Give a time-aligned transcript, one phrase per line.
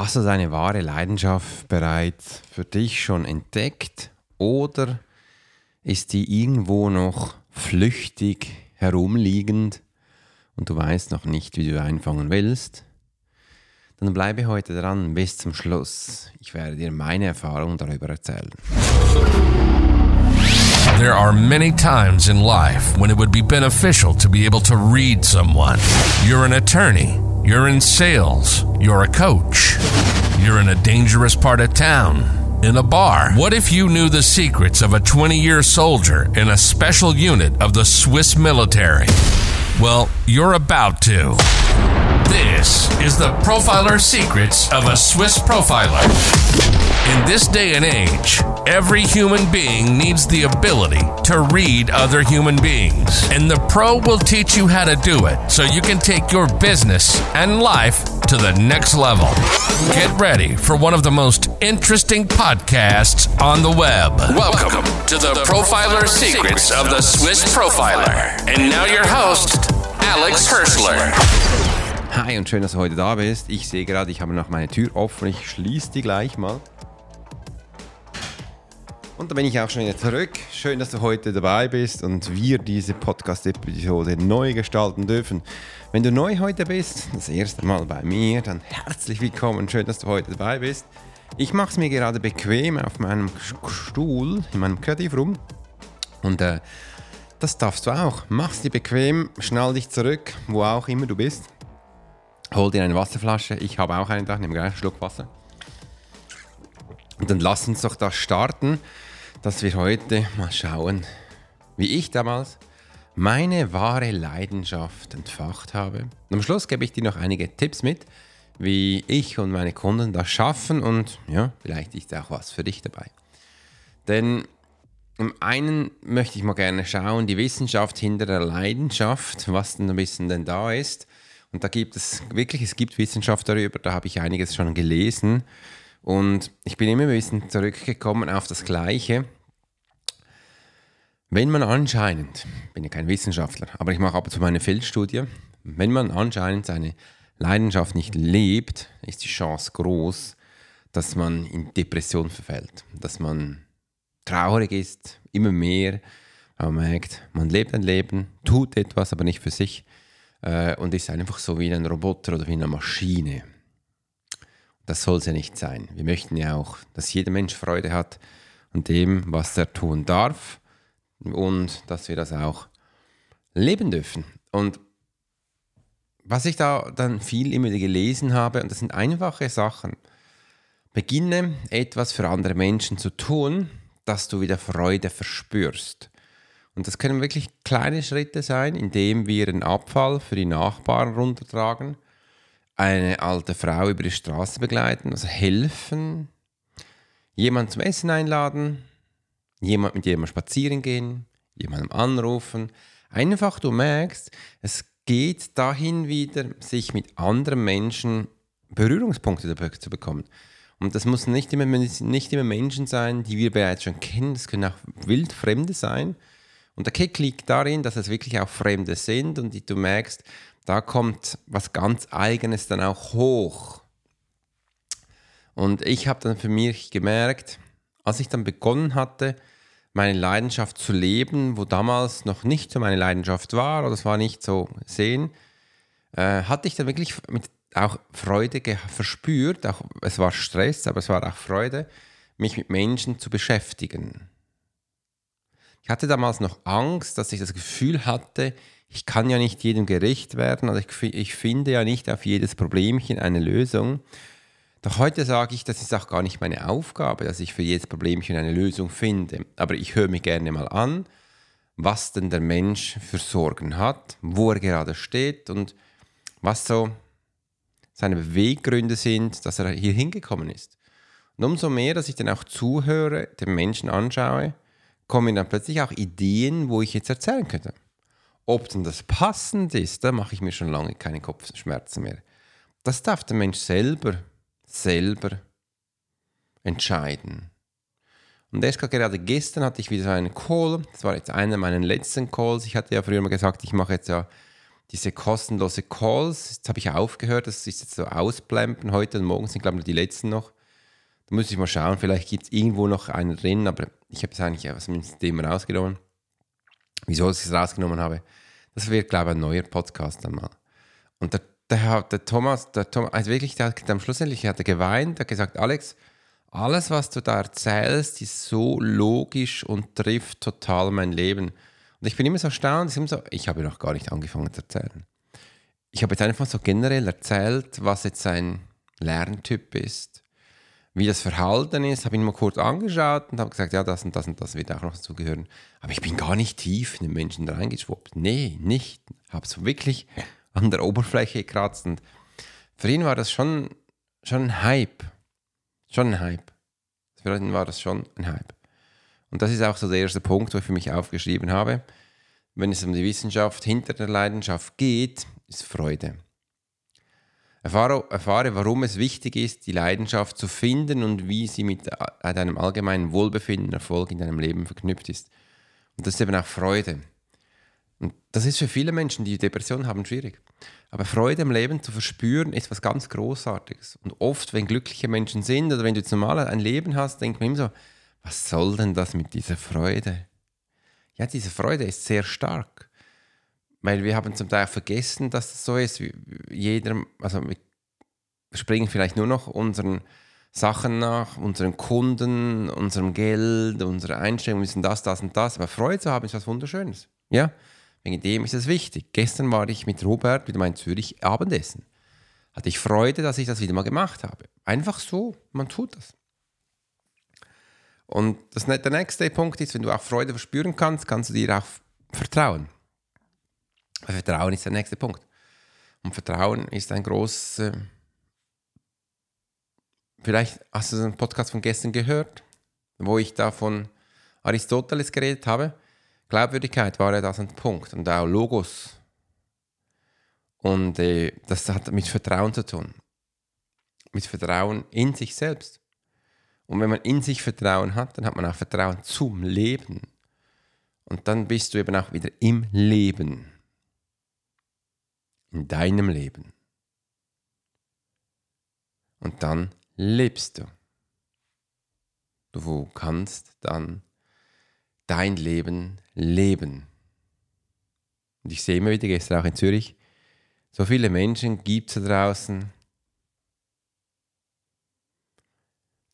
[0.00, 4.98] Hast du deine wahre Leidenschaft bereits für dich schon entdeckt oder
[5.84, 9.82] ist die irgendwo noch flüchtig herumliegend
[10.56, 12.84] und du weißt noch nicht, wie du einfangen willst?
[13.98, 16.30] Dann bleibe heute dran bis zum Schluss.
[16.40, 18.48] Ich werde dir meine Erfahrung darüber erzählen.
[20.98, 24.76] There are many times in life when it would be beneficial to be able to
[24.76, 25.78] read someone.
[26.26, 27.29] You're an attorney.
[27.42, 28.64] You're in sales.
[28.78, 29.76] You're a coach.
[30.40, 32.60] You're in a dangerous part of town.
[32.62, 33.32] In a bar.
[33.32, 37.60] What if you knew the secrets of a 20 year soldier in a special unit
[37.60, 39.06] of the Swiss military?
[39.80, 41.34] Well, you're about to.
[42.28, 46.69] This is the Profiler Secrets of a Swiss Profiler.
[47.10, 52.54] In this day and age, every human being needs the ability to read other human
[52.62, 53.28] beings.
[53.32, 56.46] And the pro will teach you how to do it so you can take your
[56.60, 59.26] business and life to the next level.
[59.92, 64.16] Get ready for one of the most interesting podcasts on the web.
[64.36, 68.38] Welcome to the Profiler Secrets of the Swiss Profiler.
[68.46, 69.68] And now your host,
[70.02, 71.10] Alex Hirschler.
[72.12, 73.46] Hi und schön, dass du heute da bist.
[73.48, 75.26] Ich sehe gerade, ich habe noch meine Tür offen.
[75.26, 76.60] Ich schließe die gleich mal.
[79.20, 80.30] Und da bin ich auch schon wieder zurück.
[80.50, 85.42] Schön, dass du heute dabei bist und wir diese Podcast-Episode neu gestalten dürfen.
[85.92, 89.68] Wenn du neu heute bist, das erste Mal bei mir, dann herzlich willkommen.
[89.68, 90.86] Schön, dass du heute dabei bist.
[91.36, 93.30] Ich mache es mir gerade bequem auf meinem
[93.68, 95.38] Stuhl, in meinem Kreativraum.
[96.22, 96.60] Und äh,
[97.40, 98.24] das darfst du auch.
[98.30, 101.44] Mach es dir bequem, schnall dich zurück, wo auch immer du bist.
[102.54, 103.56] Hol dir eine Wasserflasche.
[103.56, 105.28] Ich habe auch eine da, nehme gleich einen Schluck Wasser.
[107.18, 108.80] Und dann lass uns doch das starten,
[109.42, 111.06] dass wir heute mal schauen,
[111.76, 112.58] wie ich damals
[113.14, 116.02] meine wahre Leidenschaft entfacht habe.
[116.28, 118.04] Und am Schluss gebe ich dir noch einige Tipps mit,
[118.58, 122.82] wie ich und meine Kunden das schaffen und ja, vielleicht ist auch was für dich
[122.82, 123.06] dabei.
[124.08, 124.44] Denn
[125.16, 129.96] im einen möchte ich mal gerne schauen, die Wissenschaft hinter der Leidenschaft, was denn ein
[129.96, 131.06] bisschen denn da ist.
[131.52, 135.44] Und da gibt es wirklich, es gibt Wissenschaft darüber, da habe ich einiges schon gelesen.
[136.02, 139.24] Und ich bin immer ein bisschen zurückgekommen auf das Gleiche.
[141.32, 144.58] Wenn man anscheinend, ich bin ja kein Wissenschaftler, aber ich mache ab und zu meine
[144.58, 145.22] Feldstudie,
[145.62, 146.92] wenn man anscheinend seine
[147.38, 150.36] Leidenschaft nicht lebt, ist die Chance groß,
[150.90, 153.64] dass man in Depression verfällt, dass man
[154.24, 156.00] traurig ist, immer mehr,
[156.58, 159.84] man merkt, man lebt ein Leben, tut etwas, aber nicht für sich
[160.42, 163.44] äh, und ist einfach so wie ein Roboter oder wie eine Maschine.
[164.84, 165.88] Das soll es ja nicht sein.
[165.94, 168.18] Wir möchten ja auch, dass jeder Mensch Freude hat
[168.72, 170.59] an dem, was er tun darf
[171.20, 172.68] und dass wir das auch
[173.54, 174.24] leben dürfen.
[174.50, 174.80] Und
[176.24, 179.96] was ich da dann viel immer gelesen habe, und das sind einfache Sachen,
[180.92, 183.70] beginne etwas für andere Menschen zu tun,
[184.04, 186.10] dass du wieder Freude verspürst.
[186.74, 191.96] Und das können wirklich kleine Schritte sein, indem wir einen Abfall für die Nachbarn runtertragen,
[192.76, 196.28] eine alte Frau über die Straße begleiten, also helfen,
[197.34, 198.84] jemanden zum Essen einladen,
[199.60, 202.72] jemand mit jemandem spazieren gehen, jemandem anrufen.
[203.10, 204.30] Einfach du merkst,
[204.62, 208.28] es geht dahin wieder, sich mit anderen Menschen
[208.68, 210.24] Berührungspunkte zu bekommen.
[210.78, 214.32] Und das muss nicht immer, nicht immer Menschen sein, die wir bereits schon kennen.
[214.32, 214.76] Das können auch
[215.06, 216.16] wildfremde sein.
[216.74, 220.24] Und der Kick liegt darin, dass es wirklich auch Fremde sind und du merkst,
[220.64, 223.82] da kommt was ganz Eigenes dann auch hoch.
[225.54, 227.58] Und ich habe dann für mich gemerkt,
[228.10, 229.36] als ich dann begonnen hatte,
[229.92, 234.16] meine Leidenschaft zu leben, wo damals noch nicht so meine Leidenschaft war oder es war
[234.16, 235.30] nicht so sehen,
[236.16, 241.08] äh, hatte ich dann wirklich mit auch Freude verspürt, auch, es war Stress, aber es
[241.08, 241.88] war auch Freude,
[242.36, 244.28] mich mit Menschen zu beschäftigen.
[245.82, 248.54] Ich hatte damals noch Angst, dass ich das Gefühl hatte,
[248.88, 252.56] ich kann ja nicht jedem gerecht werden, also ich, ich finde ja nicht auf jedes
[252.56, 254.00] Problemchen eine Lösung.
[254.82, 257.86] Doch heute sage ich, das ist auch gar nicht meine Aufgabe, dass ich für jedes
[257.86, 259.44] Problemchen eine Lösung finde.
[259.56, 261.06] Aber ich höre mir gerne mal an,
[261.76, 265.74] was denn der Mensch für Sorgen hat, wo er gerade steht und
[266.40, 266.90] was so
[267.92, 270.78] seine Beweggründe sind, dass er hier hingekommen ist.
[271.36, 274.54] Und umso mehr, dass ich dann auch zuhöre, den Menschen anschaue,
[275.06, 277.74] kommen dann plötzlich auch Ideen, wo ich jetzt erzählen könnte.
[278.46, 282.18] Ob denn das passend ist, da mache ich mir schon lange keine Kopfschmerzen mehr.
[282.82, 284.18] Das darf der Mensch selber,
[284.72, 285.40] selber
[286.62, 287.50] entscheiden.
[288.52, 290.82] Und erst gerade gestern hatte ich wieder so einen Call.
[290.92, 292.66] Das war jetzt einer meiner letzten Calls.
[292.66, 294.28] Ich hatte ja früher mal gesagt, ich mache jetzt ja
[294.90, 298.90] diese kostenlose Calls, jetzt habe ich aufgehört, das ist jetzt so ausblenden.
[298.90, 300.52] Heute und morgen sind, glaube ich, die letzten noch.
[301.26, 304.32] Da muss ich mal schauen, vielleicht gibt es irgendwo noch einen drin, aber ich habe
[304.32, 305.96] es eigentlich aus dem System rausgenommen.
[307.06, 308.22] Wieso ich es rausgenommen habe,
[308.74, 310.50] das wird, glaube ich, ein neuer Podcast dann mal.
[311.20, 314.64] Und der, der, der Thomas, der Thomas, also wirklich, der hat am schlussendlich hat er
[314.64, 315.96] geweint, hat gesagt, Alex,
[316.50, 321.52] alles, was du da erzählst, ist so logisch und trifft total mein Leben.
[322.00, 324.62] Und ich bin immer so erstaunt, ich, so, ich habe noch gar nicht angefangen zu
[324.62, 325.04] erzählen.
[325.92, 328.60] Ich habe jetzt einfach so generell erzählt, was jetzt ein
[328.98, 330.24] Lerntyp ist,
[330.92, 334.16] wie das Verhalten ist, habe ihn mal kurz angeschaut und habe gesagt, ja, das und
[334.16, 335.48] das und das wird auch noch dazugehören.
[335.80, 338.16] Aber ich bin gar nicht tief in den Menschen reingeschwuppt.
[338.16, 339.02] Nee, nicht.
[339.30, 340.08] Habe es wirklich
[340.52, 341.86] an der Oberfläche gekratzt.
[342.76, 343.70] Für ihn war das schon,
[344.22, 345.04] schon ein Hype.
[345.90, 346.52] Schon ein Hype.
[347.22, 348.54] Für ihn war das schon ein Hype.
[349.30, 351.82] Und das ist auch so der erste Punkt, wo ich für mich aufgeschrieben habe.
[352.54, 356.16] Wenn es um die Wissenschaft hinter der Leidenschaft geht, ist Freude.
[357.62, 361.90] Erfahre, erfahre, warum es wichtig ist, die Leidenschaft zu finden und wie sie mit
[362.22, 365.30] deinem allgemeinen Wohlbefinden, Erfolg in deinem Leben verknüpft ist.
[365.96, 367.00] Und das ist eben auch Freude.
[368.00, 370.40] Und das ist für viele Menschen, die Depressionen haben, schwierig.
[370.90, 373.98] Aber Freude im Leben zu verspüren, ist was ganz Großartiges.
[374.02, 377.40] Und oft, wenn glückliche Menschen sind oder wenn du jetzt normal ein Leben hast, denkt
[377.40, 377.70] man immer so,
[378.22, 380.26] was soll denn das mit dieser Freude?
[381.16, 382.88] Ja, diese Freude ist sehr stark.
[383.82, 386.02] Weil wir haben zum Teil vergessen, dass es so ist.
[386.50, 387.56] Jeder, also wir
[388.52, 390.00] springen vielleicht nur noch unseren
[390.52, 395.56] Sachen nach, unseren Kunden, unserem Geld, unserer Einstellung, wir müssen das, das und das.
[395.56, 397.08] Aber Freude zu haben ist was Wunderschönes.
[397.30, 397.52] Ja,
[398.02, 399.12] wegen dem ist es wichtig.
[399.12, 401.84] Gestern war ich mit Robert wieder mal in Zürich Abendessen.
[402.52, 404.46] Hatte ich Freude, dass ich das wieder mal gemacht habe.
[404.64, 406.14] Einfach so, man tut das.
[408.06, 411.58] Und das, der nächste Punkt ist, wenn du auch Freude verspüren kannst, kannst du dir
[411.58, 411.66] auch
[412.12, 412.68] vertrauen.
[414.04, 415.24] Vertrauen ist der nächste Punkt.
[416.02, 417.72] Und Vertrauen ist ein großes.
[420.22, 422.42] vielleicht hast du einen Podcast von gestern gehört,
[422.98, 423.88] wo ich da von
[424.42, 425.74] Aristoteles geredet habe.
[426.30, 428.96] Glaubwürdigkeit war ja das ein Punkt und auch Logos.
[430.58, 432.94] Und äh, das hat mit Vertrauen zu tun.
[434.12, 435.80] Mit Vertrauen in sich selbst.
[436.66, 440.00] Und wenn man in sich Vertrauen hat, dann hat man auch Vertrauen zum Leben.
[441.04, 443.50] Und dann bist du eben auch wieder im Leben
[445.50, 446.52] in deinem Leben.
[449.18, 450.66] Und dann lebst du.
[452.52, 454.02] Du kannst dann
[455.10, 456.86] dein Leben leben.
[458.44, 459.96] Und ich sehe immer wieder, gestern auch in Zürich,
[460.70, 462.72] so viele Menschen gibt es da draußen,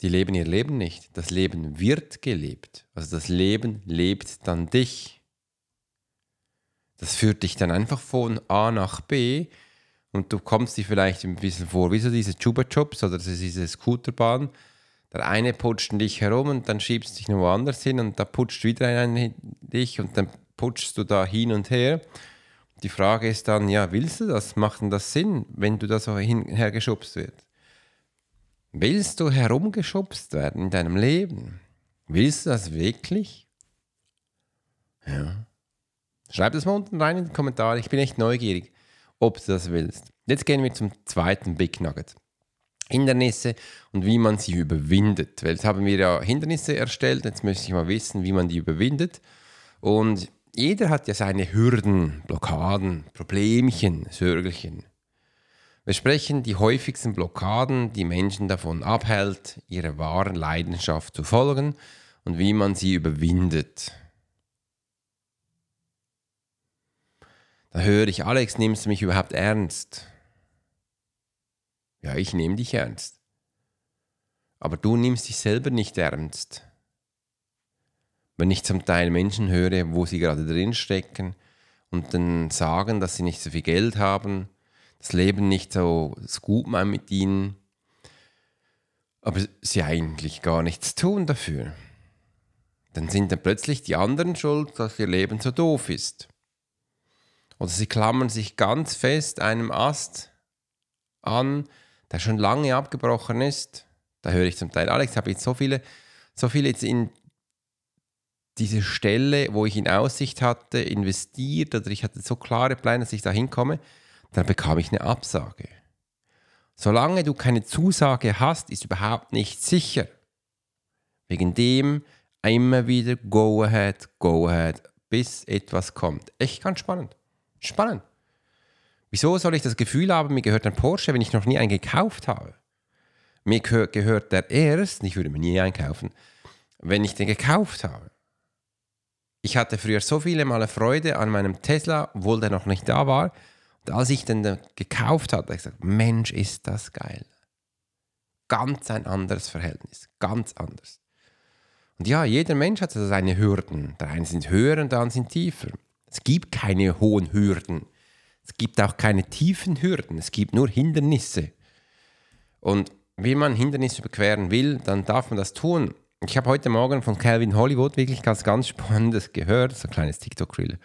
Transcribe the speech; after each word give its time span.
die 0.01 0.09
leben 0.09 0.33
ihr 0.33 0.45
Leben 0.45 0.77
nicht. 0.77 1.15
Das 1.15 1.29
Leben 1.29 1.79
wird 1.79 2.23
gelebt. 2.23 2.87
Also 2.95 3.15
das 3.15 3.27
Leben 3.27 3.83
lebt 3.85 4.47
dann 4.47 4.67
dich. 4.67 5.21
Das 6.97 7.15
führt 7.15 7.43
dich 7.43 7.55
dann 7.55 7.69
einfach 7.69 7.99
von 7.99 8.39
A 8.47 8.71
nach 8.71 9.01
B 9.01 9.47
und 10.11 10.33
du 10.33 10.39
kommst 10.39 10.75
dir 10.77 10.85
vielleicht 10.85 11.23
ein 11.23 11.35
bisschen 11.35 11.67
vor, 11.67 11.91
wie 11.91 11.99
so 11.99 12.09
diese 12.09 12.35
Chuba-Jobs 12.35 13.03
oder 13.03 13.19
diese 13.19 13.67
Scooterbahn. 13.67 14.49
Der 15.13 15.27
eine 15.27 15.53
putscht 15.53 15.93
dich 15.99 16.21
herum 16.21 16.49
und 16.49 16.67
dann 16.69 16.79
schiebst 16.79 17.13
du 17.13 17.17
dich 17.17 17.27
noch 17.29 17.39
woanders 17.39 17.81
hin 17.81 17.99
und 17.99 18.19
da 18.19 18.25
putscht 18.25 18.63
wieder 18.63 18.87
einer 18.87 19.29
dich 19.61 19.99
und 19.99 20.17
dann 20.17 20.29
putschst 20.57 20.97
du 20.97 21.03
da 21.03 21.25
hin 21.25 21.51
und 21.51 21.69
her. 21.69 22.01
Die 22.83 22.89
Frage 22.89 23.27
ist 23.27 23.47
dann, 23.47 23.69
ja, 23.69 23.91
willst 23.91 24.19
du 24.19 24.27
das? 24.27 24.55
Macht 24.55 24.81
denn 24.81 24.89
das 24.89 25.13
Sinn, 25.13 25.45
wenn 25.49 25.79
du 25.79 25.87
da 25.87 25.99
so 25.99 26.17
hinhergeschubst 26.17 27.15
wirst? 27.15 27.47
Willst 28.71 29.19
du 29.19 29.31
herumgeschubst 29.31 30.33
werden 30.33 30.63
in 30.63 30.69
deinem 30.69 30.95
Leben? 30.97 31.59
Willst 32.07 32.45
du 32.45 32.51
das 32.51 32.73
wirklich? 32.73 33.47
Ja. 35.05 35.47
Schreib 36.29 36.53
das 36.53 36.65
mal 36.65 36.73
unten 36.73 37.01
rein 37.01 37.17
in 37.17 37.25
die 37.25 37.33
Kommentare. 37.33 37.79
Ich 37.79 37.89
bin 37.89 37.99
echt 37.99 38.17
neugierig, 38.17 38.71
ob 39.19 39.37
du 39.37 39.53
das 39.53 39.71
willst. 39.71 40.11
Jetzt 40.25 40.45
gehen 40.45 40.61
wir 40.61 40.73
zum 40.73 40.91
zweiten 41.05 41.55
Big 41.55 41.79
Nugget. 41.79 42.15
Hindernisse 42.89 43.55
und 43.91 44.05
wie 44.05 44.17
man 44.17 44.37
sie 44.37 44.53
überwindet. 44.53 45.43
Weil 45.43 45.51
jetzt 45.51 45.65
haben 45.65 45.85
wir 45.85 45.97
ja 45.97 46.21
Hindernisse 46.21 46.75
erstellt, 46.75 47.25
jetzt 47.25 47.43
möchte 47.43 47.63
ich 47.63 47.71
mal 47.71 47.87
wissen, 47.87 48.23
wie 48.23 48.31
man 48.31 48.47
die 48.47 48.57
überwindet. 48.57 49.21
Und 49.79 50.31
jeder 50.55 50.89
hat 50.89 51.07
ja 51.07 51.13
seine 51.13 51.51
Hürden, 51.53 52.23
Blockaden, 52.27 53.05
Problemchen, 53.13 54.07
Sörgelchen. 54.09 54.83
Wir 55.85 55.93
sprechen 55.93 56.43
die 56.43 56.55
häufigsten 56.55 57.13
Blockaden, 57.13 57.93
die 57.93 58.03
Menschen 58.03 58.47
davon 58.47 58.83
abhält, 58.83 59.61
ihrer 59.69 59.97
wahren 59.97 60.35
Leidenschaft 60.35 61.15
zu 61.15 61.23
folgen 61.23 61.75
und 62.25 62.37
wie 62.37 62.51
man 62.51 62.75
sie 62.75 62.93
überwindet. 62.93 63.93
Da 67.71 67.79
höre 67.79 68.07
ich, 68.07 68.25
Alex, 68.25 68.57
nimmst 68.57 68.85
du 68.85 68.89
mich 68.89 69.01
überhaupt 69.01 69.33
ernst? 69.33 70.07
Ja, 72.01 72.15
ich 72.15 72.33
nehme 72.33 72.55
dich 72.55 72.73
ernst. 72.73 73.19
Aber 74.59 74.77
du 74.77 74.97
nimmst 74.97 75.27
dich 75.27 75.37
selber 75.37 75.69
nicht 75.69 75.97
ernst. 75.97 76.63
Wenn 78.37 78.51
ich 78.51 78.63
zum 78.63 78.85
Teil 78.85 79.09
Menschen 79.09 79.49
höre, 79.49 79.93
wo 79.93 80.05
sie 80.05 80.19
gerade 80.19 80.45
drin 80.45 80.73
stecken 80.73 81.35
und 81.89 82.13
dann 82.13 82.49
sagen, 82.49 82.99
dass 82.99 83.15
sie 83.15 83.23
nicht 83.23 83.41
so 83.41 83.49
viel 83.49 83.61
Geld 83.61 83.97
haben, 83.97 84.49
das 84.99 85.13
Leben 85.13 85.47
nicht 85.47 85.73
so 85.73 86.15
gut 86.41 86.67
meint 86.67 86.91
mit 86.91 87.11
ihnen, 87.11 87.55
aber 89.21 89.41
sie 89.61 89.83
eigentlich 89.83 90.41
gar 90.41 90.63
nichts 90.63 90.95
tun 90.95 91.25
dafür, 91.25 91.73
dann 92.93 93.09
sind 93.09 93.31
dann 93.31 93.43
plötzlich 93.43 93.83
die 93.83 93.95
anderen 93.95 94.35
schuld, 94.35 94.79
dass 94.79 94.97
ihr 94.99 95.07
Leben 95.07 95.39
so 95.39 95.51
doof 95.51 95.89
ist. 95.89 96.27
Oder 97.59 97.69
sie 97.69 97.87
klammern 97.87 98.29
sich 98.29 98.55
ganz 98.55 98.95
fest 98.95 99.39
einem 99.39 99.71
Ast 99.71 100.31
an, 101.21 101.67
der 102.11 102.19
schon 102.19 102.37
lange 102.37 102.75
abgebrochen 102.75 103.41
ist. 103.41 103.87
Da 104.21 104.31
höre 104.31 104.45
ich 104.45 104.57
zum 104.57 104.71
Teil, 104.71 104.89
Alex, 104.89 105.15
habe 105.17 105.31
ich 105.31 105.39
so 105.39 105.53
viele, 105.53 105.81
so 106.35 106.49
viele 106.49 106.69
jetzt 106.69 106.83
in 106.83 107.09
diese 108.57 108.81
Stelle, 108.81 109.53
wo 109.53 109.65
ich 109.65 109.77
in 109.77 109.87
Aussicht 109.87 110.41
hatte, 110.41 110.79
investiert 110.79 111.75
oder 111.75 111.91
ich 111.91 112.03
hatte 112.03 112.21
so 112.21 112.35
klare 112.35 112.75
Pläne, 112.75 112.99
dass 112.99 113.13
ich 113.13 113.21
da 113.21 113.31
hinkomme, 113.31 113.79
dann 114.33 114.45
bekam 114.45 114.77
ich 114.79 114.89
eine 114.89 115.01
Absage. 115.01 115.69
Solange 116.75 117.23
du 117.23 117.33
keine 117.33 117.63
Zusage 117.63 118.39
hast, 118.39 118.69
ist 118.69 118.85
überhaupt 118.85 119.33
nicht 119.33 119.63
sicher. 119.63 120.07
Wegen 121.27 121.53
dem 121.53 122.03
immer 122.41 122.87
wieder 122.87 123.15
go 123.15 123.63
ahead, 123.63 124.07
go 124.19 124.47
ahead, 124.47 124.81
bis 125.09 125.43
etwas 125.45 125.93
kommt. 125.93 126.31
Echt 126.39 126.63
ganz 126.63 126.79
spannend. 126.79 127.15
Spannend. 127.59 128.03
Wieso 129.09 129.37
soll 129.37 129.55
ich 129.55 129.61
das 129.61 129.77
Gefühl 129.77 130.13
haben, 130.13 130.33
mir 130.33 130.41
gehört 130.41 130.65
ein 130.65 130.75
Porsche, 130.75 131.13
wenn 131.13 131.21
ich 131.21 131.33
noch 131.33 131.45
nie 131.45 131.57
einen 131.57 131.69
gekauft 131.69 132.27
habe? 132.27 132.53
Mir 133.43 133.61
gehört 133.61 134.31
der 134.31 134.49
erst, 134.49 135.03
ich 135.03 135.15
würde 135.15 135.29
mir 135.29 135.39
nie 135.39 135.59
einkaufen, 135.59 136.11
wenn 136.79 137.05
ich 137.05 137.15
den 137.15 137.27
gekauft 137.27 137.85
habe. 137.85 138.11
Ich 139.41 139.55
hatte 139.55 139.77
früher 139.77 140.01
so 140.01 140.19
viele 140.19 140.43
Male 140.43 140.67
Freude 140.67 141.17
an 141.17 141.29
meinem 141.29 141.61
Tesla, 141.61 142.11
obwohl 142.13 142.41
der 142.41 142.49
noch 142.49 142.65
nicht 142.65 142.89
da 142.89 143.07
war. 143.07 143.31
Und 143.85 143.93
als 143.93 144.09
ich 144.09 144.25
den 144.25 144.57
gekauft 144.75 145.31
habe, 145.31 145.43
habe 145.43 145.55
ich 145.55 145.63
gesagt, 145.63 145.83
Mensch, 145.83 146.31
ist 146.31 146.67
das 146.67 146.91
geil. 146.91 147.25
Ganz 148.49 148.91
ein 148.91 149.05
anderes 149.05 149.47
Verhältnis, 149.47 150.09
ganz 150.19 150.53
anders. 150.53 150.99
Und 151.97 152.07
ja, 152.07 152.25
jeder 152.25 152.55
Mensch 152.55 152.81
hat 152.81 152.91
seine 152.91 153.37
Hürden. 153.37 153.95
Der 153.99 154.09
eine 154.09 154.25
sind 154.25 154.49
höher 154.49 154.81
und 154.81 154.91
der 154.91 154.99
andere 154.99 155.13
sind 155.13 155.29
tiefer. 155.29 155.69
Es 156.05 156.23
gibt 156.23 156.51
keine 156.51 156.99
hohen 156.99 157.31
Hürden. 157.31 157.85
Es 158.47 158.55
gibt 158.57 158.79
auch 158.81 158.95
keine 158.95 159.23
tiefen 159.25 159.81
Hürden. 159.81 160.17
Es 160.17 160.31
gibt 160.31 160.55
nur 160.55 160.69
Hindernisse. 160.69 161.51
Und 162.61 162.91
wenn 163.17 163.37
man 163.37 163.55
Hindernisse 163.55 163.99
überqueren 163.99 164.51
will, 164.51 164.77
dann 164.77 165.03
darf 165.03 165.29
man 165.29 165.37
das 165.37 165.53
tun. 165.53 165.93
Ich 166.25 166.37
habe 166.37 166.49
heute 166.49 166.69
Morgen 166.69 167.01
von 167.01 167.17
Calvin 167.17 167.55
Hollywood 167.55 167.97
wirklich 167.97 168.21
ganz, 168.21 168.43
ganz 168.43 168.67
Spannendes 168.67 169.33
gehört, 169.33 169.75
so 169.75 169.87
ein 169.87 169.91
kleines 169.91 170.19
TikTok-Reel, 170.19 170.79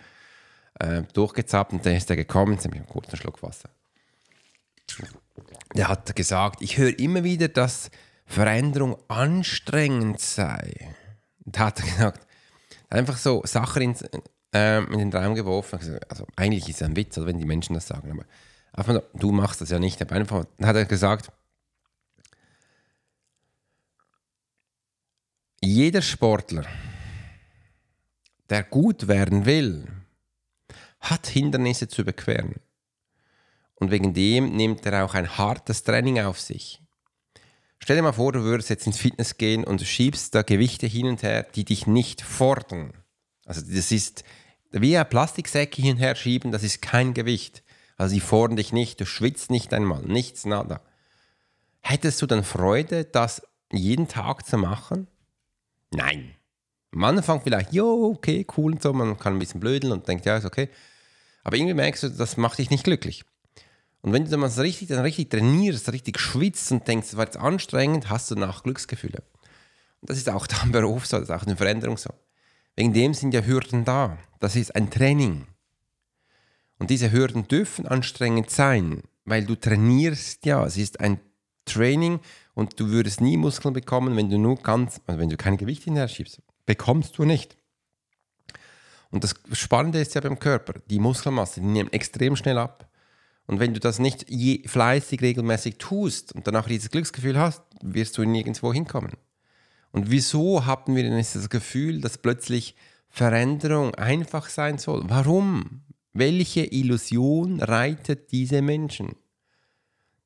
äh, 0.81 1.03
durchgezappt 1.15 1.73
und 1.73 1.87
dann 1.87 1.95
ist 1.95 2.11
er 2.11 2.17
gekommen, 2.17 2.55
jetzt 2.55 2.65
habe 2.65 2.75
ich 2.75 2.83
einen 2.83 2.91
kurzen 2.91 3.17
Schluck 3.17 3.43
Wasser. 3.43 3.71
Der 5.75 5.89
hat 5.89 6.15
gesagt, 6.15 6.61
ich 6.61 6.77
höre 6.77 6.99
immer 6.99 7.25
wieder, 7.25 7.49
dass 7.49 7.91
Veränderung 8.27 8.97
anstrengend 9.09 10.21
sei. 10.21 10.95
Da 11.45 11.67
hat 11.67 11.81
er 11.81 11.87
gesagt, 11.87 12.27
einfach 12.91 13.17
so 13.17 13.43
Sachen 13.45 13.83
ins, 13.83 14.05
äh, 14.55 14.83
in 14.85 14.99
den 14.99 15.13
Raum 15.13 15.35
geworfen. 15.35 15.79
Also 16.09 16.27
eigentlich 16.37 16.69
ist 16.69 16.81
es 16.81 16.83
ein 16.83 16.97
Witz, 16.97 17.17
wenn 17.19 17.39
die 17.39 17.47
Menschen 17.47 17.75
das 17.75 17.87
sagen, 17.87 18.11
aber 18.11 18.25
einfach, 18.73 19.03
du 19.15 19.33
machst 19.33 19.61
das 19.61 19.71
ja 19.71 19.79
nicht. 19.79 20.01
Aber 20.03 20.15
einfach, 20.15 20.45
dann 20.59 20.69
hat 20.69 20.77
er 20.77 20.85
gesagt, 20.85 21.31
jeder 25.61 26.03
Sportler, 26.03 26.67
der 28.51 28.65
gut 28.65 29.09
werden 29.09 29.47
will, 29.47 29.87
hat 31.01 31.27
Hindernisse 31.27 31.89
zu 31.89 32.03
überqueren. 32.03 32.57
Und 33.75 33.91
wegen 33.91 34.15
dem 34.15 34.57
nimmt 34.57 34.87
er 34.87 35.05
auch 35.05 35.15
ein 35.15 35.39
hartes 35.39 35.83
Training 35.83 36.21
auf 36.21 36.39
sich. 36.39 36.83
Stell 37.79 37.97
dir 37.97 38.03
mal 38.03 38.13
vor, 38.13 38.33
du 38.33 38.43
würdest 38.43 38.71
jetzt 38.71 38.87
ins 38.87 38.99
Fitness 38.99 39.39
gehen 39.39 39.65
und 39.65 39.83
schiebst 39.83 40.37
da 40.37 40.43
Gewichte 40.43 40.87
hin 40.87 41.07
und 41.07 41.25
her, 41.25 41.43
die 41.43 41.65
dich 41.65 41.89
nicht 41.89 42.21
fordern. 42.23 42.93
Also 43.45 43.61
das 43.61 43.91
ist 43.91 44.23
wie 44.73 44.97
ein 44.97 45.97
her 45.99 46.15
schieben, 46.15 46.53
das 46.53 46.63
ist 46.63 46.83
kein 46.83 47.15
Gewicht. 47.15 47.63
Also 47.97 48.15
die 48.15 48.21
fordern 48.21 48.57
dich 48.57 48.73
nicht, 48.73 49.01
du 49.01 49.07
schwitzt 49.07 49.51
nicht 49.51 49.73
einmal, 49.73 50.03
nichts, 50.03 50.45
nada. 50.47 50.81
Hättest 51.81 52.23
du 52.23 52.27
dann 52.27 52.45
Freude, 52.45 53.05
das 53.05 53.43
jeden 53.71 54.09
Tag 54.09 54.47
zu 54.47 54.57
machen? 54.57 55.07
Nein. 55.91 56.35
Am 56.95 57.05
Anfang 57.05 57.41
vielleicht, 57.43 57.73
jo, 57.73 58.13
okay, 58.15 58.47
cool 58.57 58.73
und 58.73 58.83
so, 58.83 58.93
man 58.93 59.19
kann 59.19 59.35
ein 59.35 59.39
bisschen 59.39 59.61
blödeln 59.61 59.93
und 59.93 60.09
denkt, 60.09 60.27
ja, 60.27 60.37
ist 60.37 60.45
okay. 60.45 60.69
Aber 61.45 61.57
irgendwie 61.57 61.75
merkst 61.75 62.03
du, 62.05 62.09
das 62.09 62.37
macht 62.37 62.59
dich 62.59 62.71
nicht 62.71 62.85
glücklich. 62.85 63.25
Und 64.03 64.13
wenn 64.13 64.25
du 64.25 64.31
dann 64.31 64.41
mal 64.41 64.51
richtig, 64.51 64.89
dann 64.89 65.01
richtig 65.01 65.31
trainierst, 65.31 65.93
richtig 65.93 66.19
schwitzt 66.19 66.71
und 66.73 66.87
denkst, 66.87 67.09
das 67.11 67.17
war 67.17 67.25
jetzt 67.25 67.37
anstrengend, 67.37 68.11
hast 68.11 68.31
du 68.31 68.35
nach 68.35 68.63
Glücksgefühle. 68.63 69.23
Und 70.01 70.11
das 70.11 70.19
ist 70.19 70.29
auch 70.29 70.47
da 70.47 70.57
im 70.65 70.73
Beruf 70.73 71.07
so, 71.07 71.19
das 71.19 71.29
ist 71.29 71.35
auch 71.35 71.47
eine 71.47 71.57
Veränderung 71.57 71.97
so. 71.97 72.11
Wegen 72.77 72.93
dem 72.93 73.15
sind 73.15 73.33
ja 73.33 73.43
Hürden 73.43 73.85
da. 73.85 74.19
Das 74.43 74.57
ist 74.57 74.75
ein 74.75 74.91
Training. 74.91 75.47
Und 76.81 76.91
diese 76.91 77.13
Hürden 77.13 77.47
dürfen 77.47 77.87
anstrengend 77.87 78.51
sein, 78.51 79.05
weil 79.25 79.45
du 79.47 79.55
trainierst 79.55 80.45
ja. 80.45 80.67
Es 80.67 80.77
ist 80.77 80.99
ein 80.99 81.21
Training 81.65 82.19
und 82.53 82.81
du 82.81 82.89
würdest 82.89 83.21
nie 83.21 83.37
Muskeln 83.37 83.73
bekommen, 83.73 84.17
wenn 84.17 84.31
du 84.31 84.39
nur 84.39 84.57
ganz, 84.57 85.01
also 85.07 85.21
wenn 85.21 85.29
du 85.29 85.37
kein 85.37 85.59
Gewicht 85.59 85.85
hinterher. 85.85 86.11
Bekommst 86.67 87.19
du 87.19 87.25
nicht. 87.25 87.57
Und 89.13 89.23
das 89.23 89.37
Spannende 89.53 90.01
ist 90.01 90.17
ja 90.17 90.21
beim 90.21 90.41
Körper, 90.41 90.75
die 90.91 90.99
Muskelmasse, 90.99 91.61
die 91.61 91.67
nimmt 91.67 91.93
extrem 91.93 92.35
schnell 92.35 92.59
ab. 92.59 92.91
Und 93.47 93.61
wenn 93.61 93.75
du 93.75 93.79
das 93.79 94.01
nicht 94.01 94.27
fleißig 94.69 95.23
regelmäßig 95.23 95.79
tust 95.79 96.33
und 96.33 96.49
danach 96.49 96.67
dieses 96.67 96.91
Glücksgefühl 96.91 97.39
hast, 97.39 97.63
wirst 97.81 98.19
du 98.19 98.25
nirgendwo 98.25 98.73
hinkommen. 98.73 99.13
Und 99.93 100.11
wieso 100.11 100.67
haben 100.67 100.97
wir 100.97 101.05
denn 101.05 101.17
das 101.17 101.49
Gefühl, 101.49 102.01
dass 102.01 102.19
plötzlich 102.19 102.75
Veränderung 103.13 103.95
einfach 103.95 104.49
sein 104.49 104.79
soll? 104.79 105.03
Warum? 105.07 105.83
Welche 106.15 106.65
Illusion 106.65 107.61
reitet 107.61 108.33
diese 108.33 108.63
Menschen? 108.63 109.15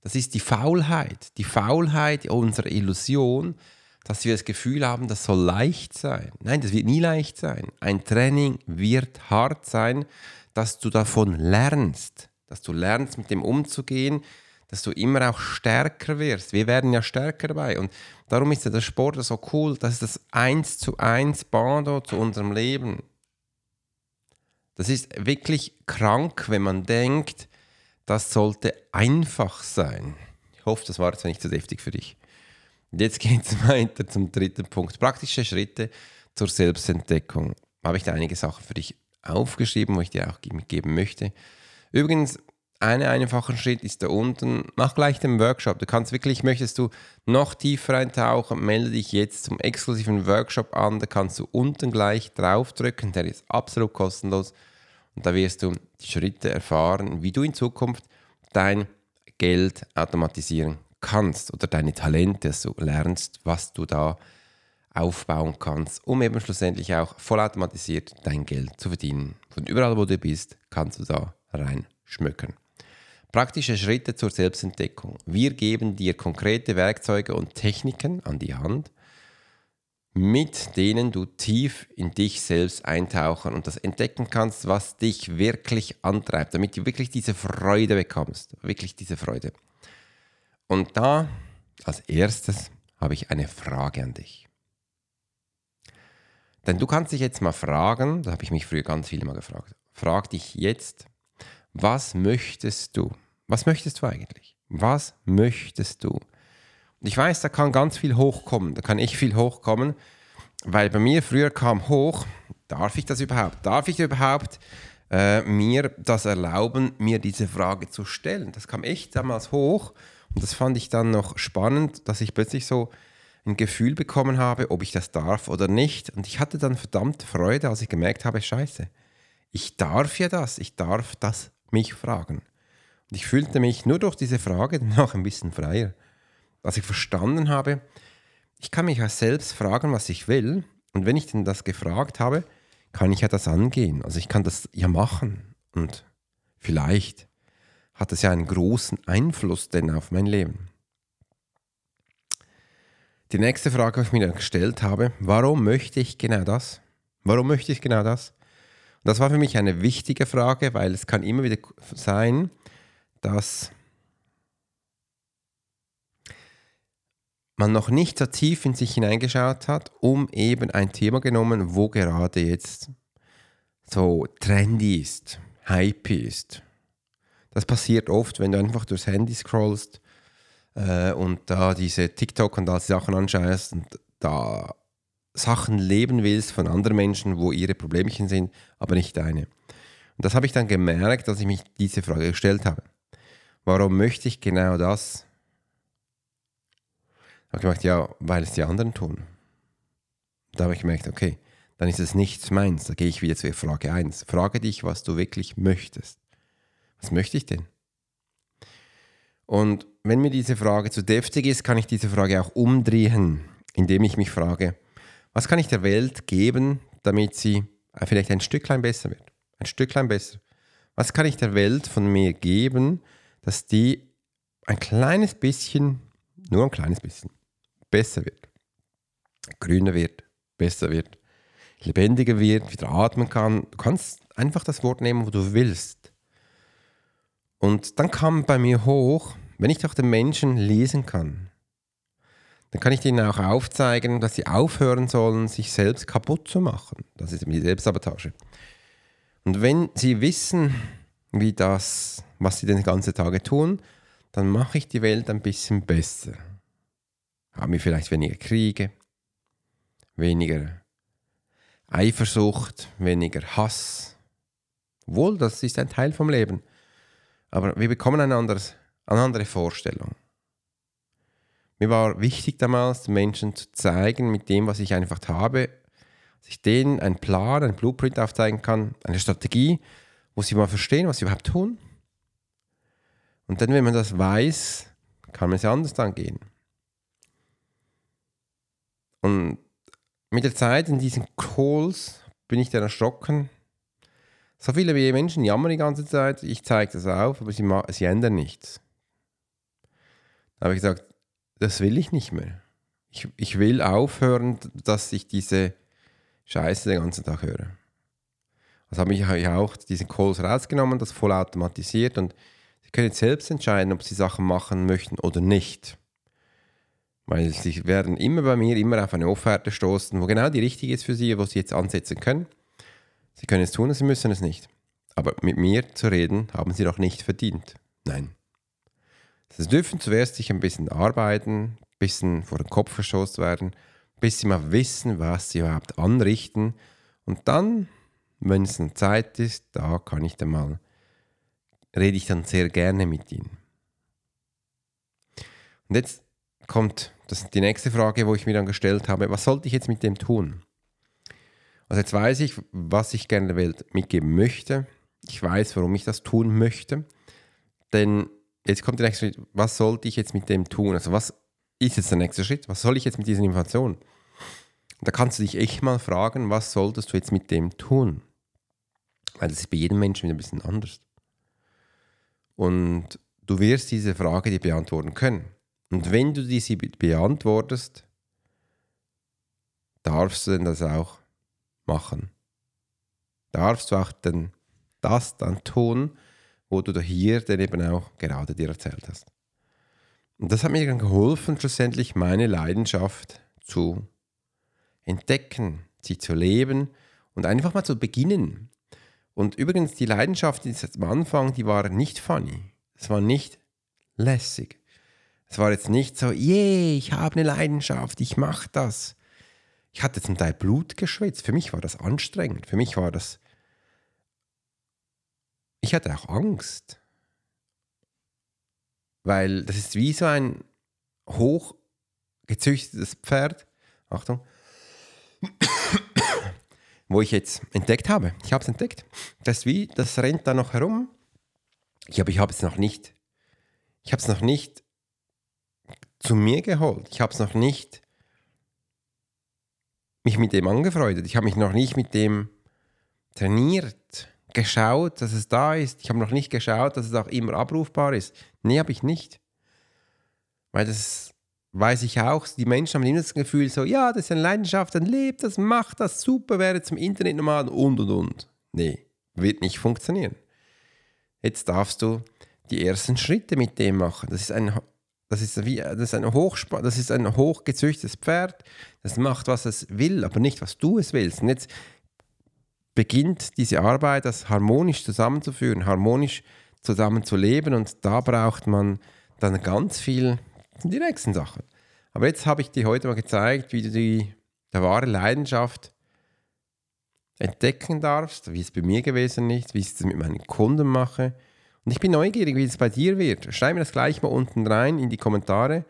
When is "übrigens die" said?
399.55-400.07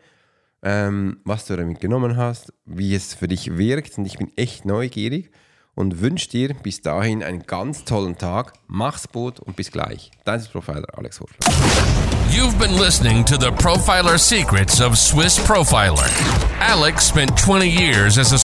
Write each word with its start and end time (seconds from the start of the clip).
ähm, 0.61 1.21
was 1.23 1.45
du 1.45 1.55
damit 1.55 1.79
genommen 1.79 2.17
hast, 2.17 2.53
wie 2.65 2.93
es 2.93 3.13
für 3.13 3.27
dich 3.27 3.57
wirkt. 3.57 3.97
Und 3.97 4.05
ich 4.05 4.17
bin 4.17 4.31
echt 4.35 4.65
neugierig 4.65 5.31
und 5.75 6.01
wünsche 6.01 6.29
dir 6.29 6.53
bis 6.55 6.81
dahin 6.81 7.23
einen 7.23 7.43
ganz 7.43 7.85
tollen 7.85 8.17
Tag. 8.17 8.53
Mach's 8.67 9.07
gut 9.07 9.39
und 9.39 9.55
bis 9.55 9.71
gleich. 9.71 10.11
Dein 10.25 10.43
Profiler 10.43 10.97
Alex 10.97 11.19
Horschler. 11.19 12.06
You've 12.29 12.59
been 12.59 12.73
listening 12.73 13.23
to 13.25 13.37
the 13.37 13.51
Profiler 13.51 14.19
Secrets 14.19 14.81
of 14.81 14.97
Swiss 14.97 15.39
Profiler. 15.39 16.07
Alex 16.59 17.05
spent 17.05 17.37
20 17.37 17.69
years 17.69 18.17
as 18.17 18.33
a 18.33 18.46